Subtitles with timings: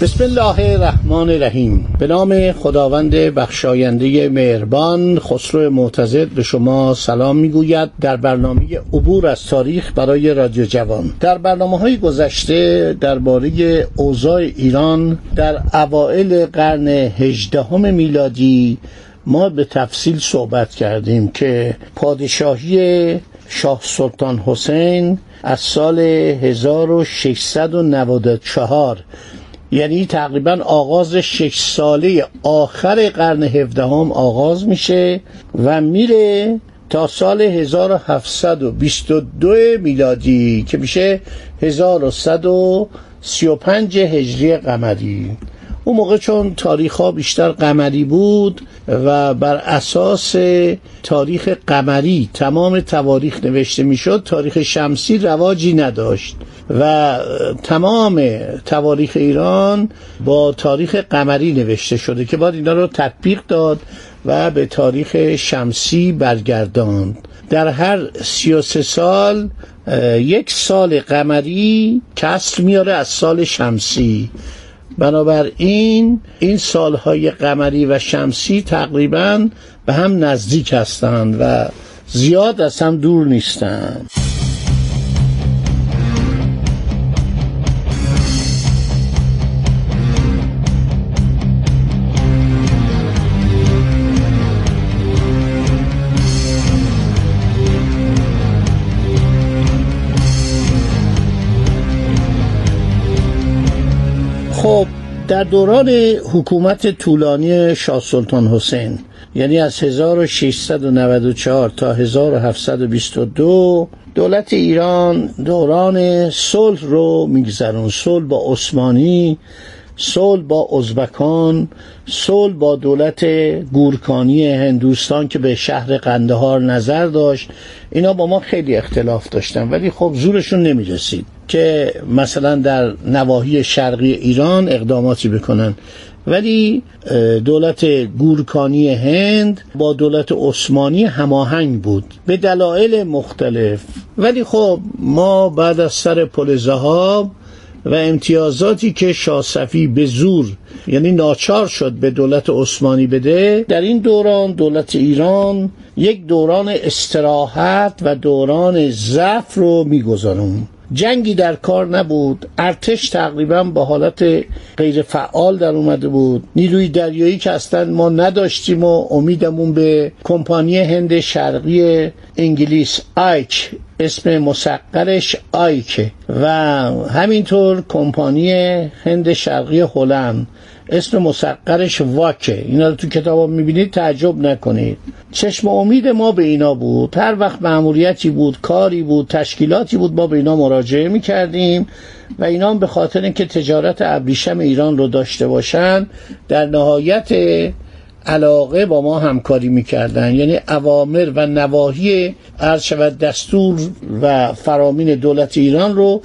[0.00, 1.96] بسم الله الرحمن الرحیم.
[1.98, 7.90] به نام خداوند بخشاینده مهربان خسرو معتزد به شما سلام می‌گوید.
[8.00, 11.12] در برنامه عبور از تاریخ برای رادیو جوان.
[11.20, 13.50] در برنامه های گذشته درباره
[13.96, 18.78] اوضاع ایران در اوائل قرن هجدهم میلادی
[19.26, 28.98] ما به تفصیل صحبت کردیم که پادشاهی شاه سلطان حسین از سال 1694
[29.70, 35.20] یعنی تقریبا آغاز شش ساله آخر قرن هفدهم آغاز میشه
[35.64, 41.20] و میره تا سال 1722 میلادی که میشه
[41.62, 45.30] 1135 هجری قمری.
[45.84, 50.34] اون موقع چون تاریخ ها بیشتر قمری بود و بر اساس
[51.02, 56.36] تاریخ قمری تمام تواریخ نوشته می‌شد تاریخ شمسی رواجی نداشت.
[56.70, 57.18] و
[57.62, 59.88] تمام تواریخ ایران
[60.24, 63.80] با تاریخ قمری نوشته شده که باید اینا رو تطبیق داد
[64.24, 67.28] و به تاریخ شمسی برگرداند.
[67.50, 69.48] در هر سی و سه سال
[70.18, 74.30] یک سال قمری کسر میاره از سال شمسی.
[74.98, 79.48] بنابراین این سالهای قمری و شمسی تقریبا
[79.86, 81.68] به هم نزدیک هستند و
[82.08, 84.10] زیاد از هم دور نیستند.
[105.28, 105.88] در دوران
[106.32, 108.98] حکومت طولانی شاه سلطان حسین
[109.34, 117.88] یعنی از 1694 تا 1722 دولت ایران دوران صلح رو میگذرون.
[117.88, 119.38] صلح با عثمانی
[119.96, 121.68] صلح با ازبکان
[122.06, 123.24] صلح با دولت
[123.72, 127.50] گورکانی هندوستان که به شهر قندهار نظر داشت.
[127.90, 131.26] اینا با ما خیلی اختلاف داشتن ولی خب زورشون نمی‌رسید.
[131.48, 135.74] که مثلا در نواحی شرقی ایران اقداماتی بکنن.
[136.26, 136.82] ولی
[137.44, 142.04] دولت گورکانی هند با دولت عثمانی هماهنگ بود.
[142.26, 143.80] به دلایل مختلف.
[144.18, 147.30] ولی خب ما بعد از سر پل زهاب
[147.86, 149.44] و امتیازاتی که شاه
[149.94, 150.46] به زور
[150.86, 158.00] یعنی ناچار شد به دولت عثمانی بده در این دوران دولت ایران یک دوران استراحت
[158.02, 160.68] و دوران ضعف رو میگذارون.
[160.92, 162.46] جنگی در کار نبود.
[162.58, 164.44] ارتش تقریبا با حالت
[164.76, 166.44] غیر فعال در اومده بود.
[166.56, 173.70] نیروی دریایی که اصلا ما نداشتیم و امیدمون به کمپانی هند شرقی انگلیس آیک
[174.00, 176.48] اسم مسقرش آیکه و
[177.08, 178.52] همینطور کمپانی
[179.04, 180.46] هند شرقی هلند.
[180.88, 182.64] اسم مسقرش واکه.
[182.68, 184.98] اینا رو تو کتاب می‌بینید تعجب نکنید.
[185.32, 187.16] چشم امید ما به اینا بود.
[187.16, 191.86] هر وقت معمولیتی بود کاری بود تشکیلاتی بود ما به اینا مراجعه می‌کردیم
[192.38, 196.06] و اینا به خاطر اینکه تجارت ابریشم ایران رو داشته باشن
[196.48, 197.28] در نهایت
[198.26, 200.34] علاقه با ما همکاری می‌کردن.
[200.34, 203.80] یعنی اوامر و نواحی عرض شود دستور
[204.22, 206.22] و فرامین دولت ایران رو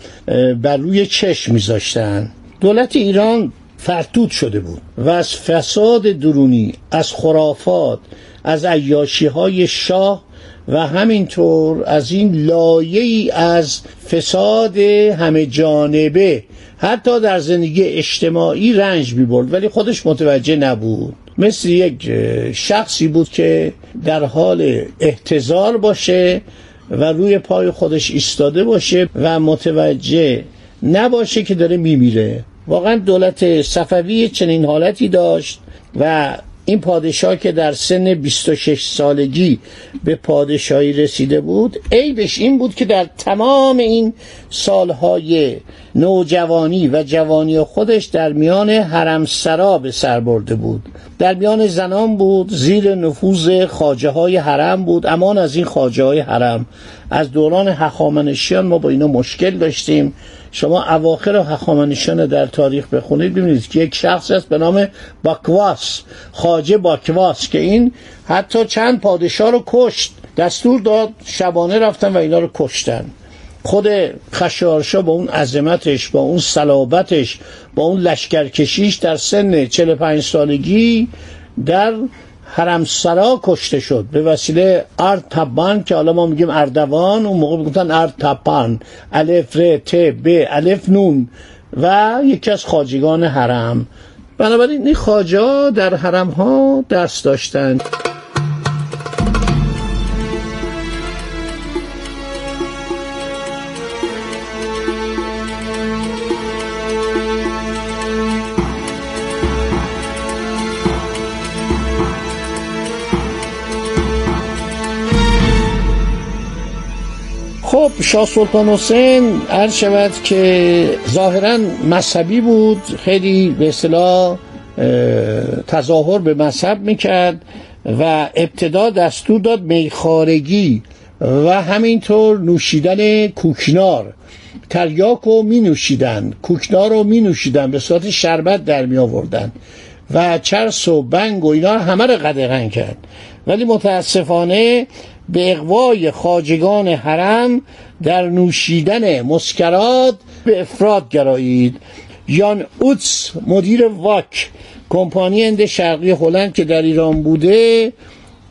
[0.61, 2.31] بر روی چشم میذاشتن.
[2.61, 8.00] دولت ایران فرتود شده بود و از فساد درونی از خرافات
[8.44, 10.23] از عیاشی های شاه
[10.67, 16.43] و همینطور از این لایه ای از فساد همه جانبه
[16.78, 21.16] حتی در زندگی اجتماعی رنج می برد ولی خودش متوجه نبود.
[21.41, 22.11] مثل یک
[22.53, 23.73] شخصی بود که
[24.05, 26.41] در حال احتضار باشه
[26.91, 30.43] و روی پای خودش ایستاده باشه و متوجه
[30.84, 32.43] نباشه که داره میمیره.
[32.67, 35.59] واقعا دولت صفوی چنین حالتی داشت
[35.99, 39.59] و این پادشاه که در سن 26 سالگی
[40.03, 44.14] به پادشاهی رسیده بود عیبش این بود که در تمام این
[44.49, 45.55] سالهای
[45.96, 50.82] نوجوانی و جوانی خودش در میان حرم سرا به سر برده بود.
[51.20, 56.20] در میان زنان بود زیر نفوذ خاجه های حرم بود امان از این خاجه های
[56.20, 56.66] حرم.
[57.09, 60.14] از دوران هخامنشیان ما با اینا مشکل داشتیم.
[60.52, 64.87] شما اواخر هخامنشیان در تاریخ بخونید ببینید که یک شخص است به نام
[65.23, 66.02] باکواس
[66.32, 67.91] خاجه باکواس که این
[68.26, 73.05] حتی چند پادشاه رو کشت دستور داد شبانه رفتن و اینا رو کشتن.
[73.63, 73.87] خود
[74.34, 77.40] خشارشا با اون عظمتش با اون صلابتش
[77.75, 81.08] با اون لشکرکشیش در سن 45 سالگی
[81.66, 81.93] در
[82.46, 84.05] حرمسرا کشته شد.
[84.11, 88.79] به وسیله ارتبان که حالا ما میگیم اردوان اون موقع می‌گفتن ارتبان
[89.11, 91.29] الف ر ت ب الف نون
[91.78, 93.87] و یکی از خاجگان حرم.
[94.37, 97.84] بنابراین این خاجا در حرم ها دست داشتند.
[117.72, 121.58] خب شاه سلطان حسین عرض شود که ظاهرا
[121.90, 124.38] مذهبی بود خیلی به اصطلاح
[125.68, 127.41] تظاهر به مذهب می‌کرد
[128.00, 130.84] و ابتدا دستور داد میخارگی
[131.22, 134.14] و همینطور نوشیدن کوکنار.
[134.70, 139.52] تریاک رو می نوشیدن کوکنار رو می نوشیدن به صورت شربت در می آوردن
[140.14, 142.97] و چرس و بنگ و اینا همه رو قدغن کرد.
[143.47, 144.88] ولی متاسفانه
[145.29, 147.61] به اقوای خاجگان حرم
[148.03, 150.16] در نوشیدن مسکرات
[150.46, 151.76] به افراد گرایید.
[152.28, 154.49] یان اوتس مدیر واک
[154.90, 157.93] کمپانی هند شرقی هلند که در ایران بوده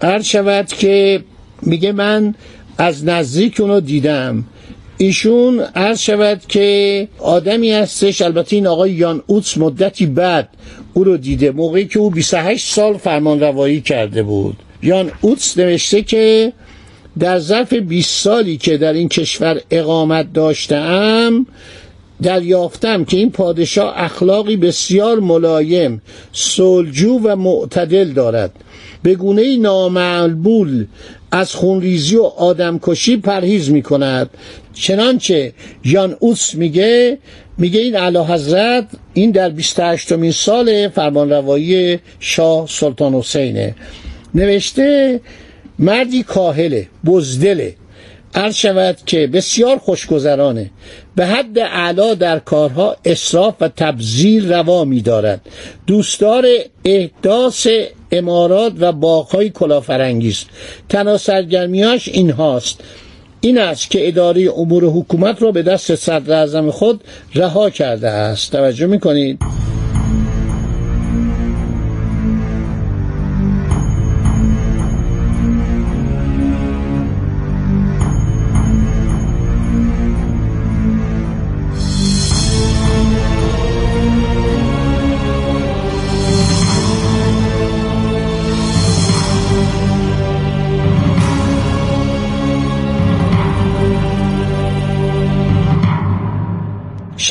[0.02, 1.24] عرض شود که
[1.62, 2.34] میگه من
[2.78, 4.44] از نزدیک اونو دیدم.
[4.98, 10.48] ایشون عرض شود که آدمی هستش البته این آقای یان اوتس مدتی بعد
[10.94, 14.56] او رو دیده موقعی که او 28 سال فرمان روایی کرده بود.
[14.82, 16.52] یان اوتس نوشته که
[17.18, 21.46] در ظرف 20 سالی که در این کشور اقامت داشتم
[22.22, 28.52] دریافتم که این پادشاه اخلاقی بسیار ملایم سلجو و معتدل دارد.
[29.02, 30.86] به گونه نامعلبول
[31.30, 34.30] از خونریزی و آدمکشی پرهیز می کند.
[34.74, 35.52] چنانچه
[35.84, 37.18] یان اوس میگه
[37.58, 43.74] میگه این علا حضرت این در 28 مین سال فرمانروایی شاه سلطان حسینه.
[44.34, 45.20] نوشته
[45.78, 47.74] مردی کاهله بزدله.
[48.34, 50.70] عرض شود که بسیار خوشگذرانه.
[51.16, 55.40] به حد اعلا در کارها اصراف و تبذیر روا می دارد
[55.86, 56.46] دوستدار
[56.84, 57.66] احداث
[58.12, 60.44] امارات و باغهای کلافرانگیز
[60.88, 62.80] تنها سرگرمیاش این هاست
[63.40, 67.04] این است که اداره امور حکومت را به دست صدر خود
[67.34, 68.52] رها کرده است.
[68.52, 69.38] توجه می کنید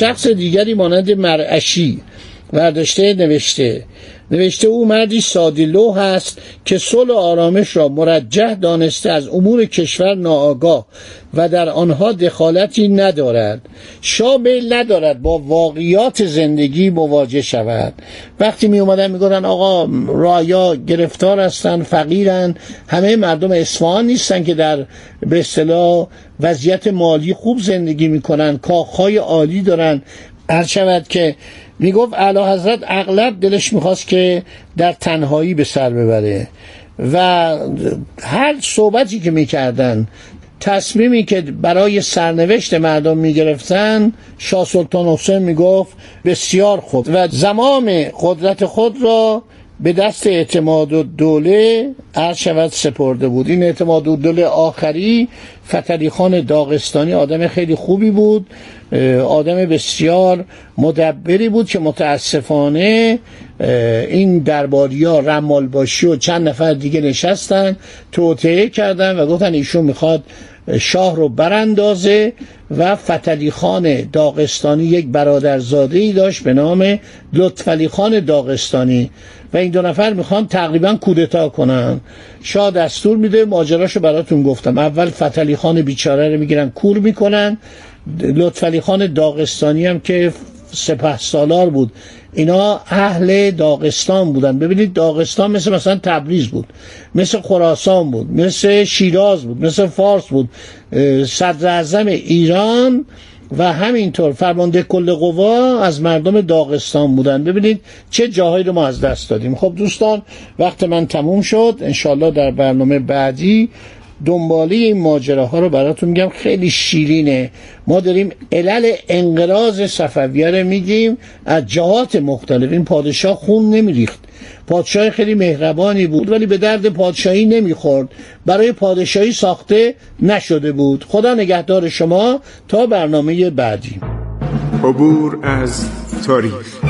[0.00, 2.02] شخص دیگری مانند مرعشی.
[2.52, 3.84] ورداشته نوشته.
[4.30, 10.86] نوشته او مردی سادیلو هست که صلح آرامش را مرجح دانسته از امور کشور ناآگاه
[11.34, 13.60] و در آنها دخالتی ندارد.
[14.00, 17.92] شابه ندارد با واقعیات زندگی مواجه شود.
[18.40, 22.54] وقتی می اومدن میگن آقا رایا گرفتار هستن فقیرن
[22.88, 24.86] همه مردم اصفهان نیستن که در
[25.20, 26.06] به اصطلاح
[26.40, 30.02] وضعیت مالی خوب زندگی می‌کنن کاخهای عالی دارن.
[30.50, 31.36] هر شود که
[31.80, 34.42] می‌گفت اعلی حضرت اغلب دلش می‌خواست که
[34.76, 36.48] در تنهایی به سر ببره
[37.12, 37.18] و
[38.22, 40.08] هر صحبتی که می‌کردن
[40.60, 45.92] تصمیمی که برای سرنوشت مردم می‌گرفتن شاه سلطان حسین می‌گفت
[46.24, 49.42] بسیار خوب و زمام قدرت خود را
[49.82, 53.48] به دست اعتماد و دوله عرض سپرده بود.
[53.48, 55.28] این اعتماد و دوله آخری
[55.68, 58.46] فتلی خان داغستانی آدم خیلی خوبی بود
[59.28, 60.44] آدم بسیار
[60.78, 63.18] مدبری بود که متاسفانه
[64.08, 67.76] این درباری ها رمال باشی و چند نفر دیگه نشستن
[68.12, 70.22] توطعه کردن و گفتن ایشون می‌خواد
[70.78, 72.32] شاه رو براندازه
[72.78, 76.98] و فتلی خان داغستانی یک برادرزاده ای داشت به نام
[77.32, 79.10] لطفلی خان داغستانی.
[79.52, 82.00] و این دو نفر می‌خوان تقریبا کودتا کنن.
[82.42, 84.78] شاه دستور میده ماجراشو براتون گفتم.
[84.78, 87.58] اول فتلی خان بیچاره رو می‌گیرن کور می‌کنن.
[88.22, 90.32] لطفلی خان داغستانی هم که
[90.72, 91.92] سپه سالار بود.
[92.32, 94.58] اینا اهل داغستان بودن.
[94.58, 96.66] ببینید داغستان مثل مثلا تبریز بود.
[97.14, 98.30] مثل خراسان بود.
[98.32, 99.64] مثل شیراز بود.
[99.64, 100.48] مثل فارس بود.
[101.26, 103.04] صدر اعظم ایران
[103.58, 107.44] و همینطور فرمانده کل قوا از مردم داغستان بودن.
[107.44, 109.54] ببینید چه جاهایی رو ما از دست دادیم.
[109.54, 110.22] خب دوستان
[110.58, 111.76] وقت من تموم شد.
[111.80, 113.68] انشالله در برنامه بعدی
[114.24, 116.28] دنباله این ماجراها رو براتون میگم.
[116.28, 117.50] خیلی شیرینه.
[117.86, 121.18] ما داریم علل انقراض صفویه رو میگیم.
[121.46, 122.72] از جهات مختلف.
[122.72, 124.18] این پادشاه خون نمیریخت.
[124.66, 128.08] پادشاه خیلی مهربانی بود ولی به درد پادشاهی نمی‌خورد.
[128.46, 131.04] برای پادشاهی ساخته نشده بود.
[131.08, 132.40] خدا نگهدار شما.
[132.68, 134.00] تا برنامه بعدی.
[134.84, 135.84] عبور از
[136.26, 136.89] تاریخ.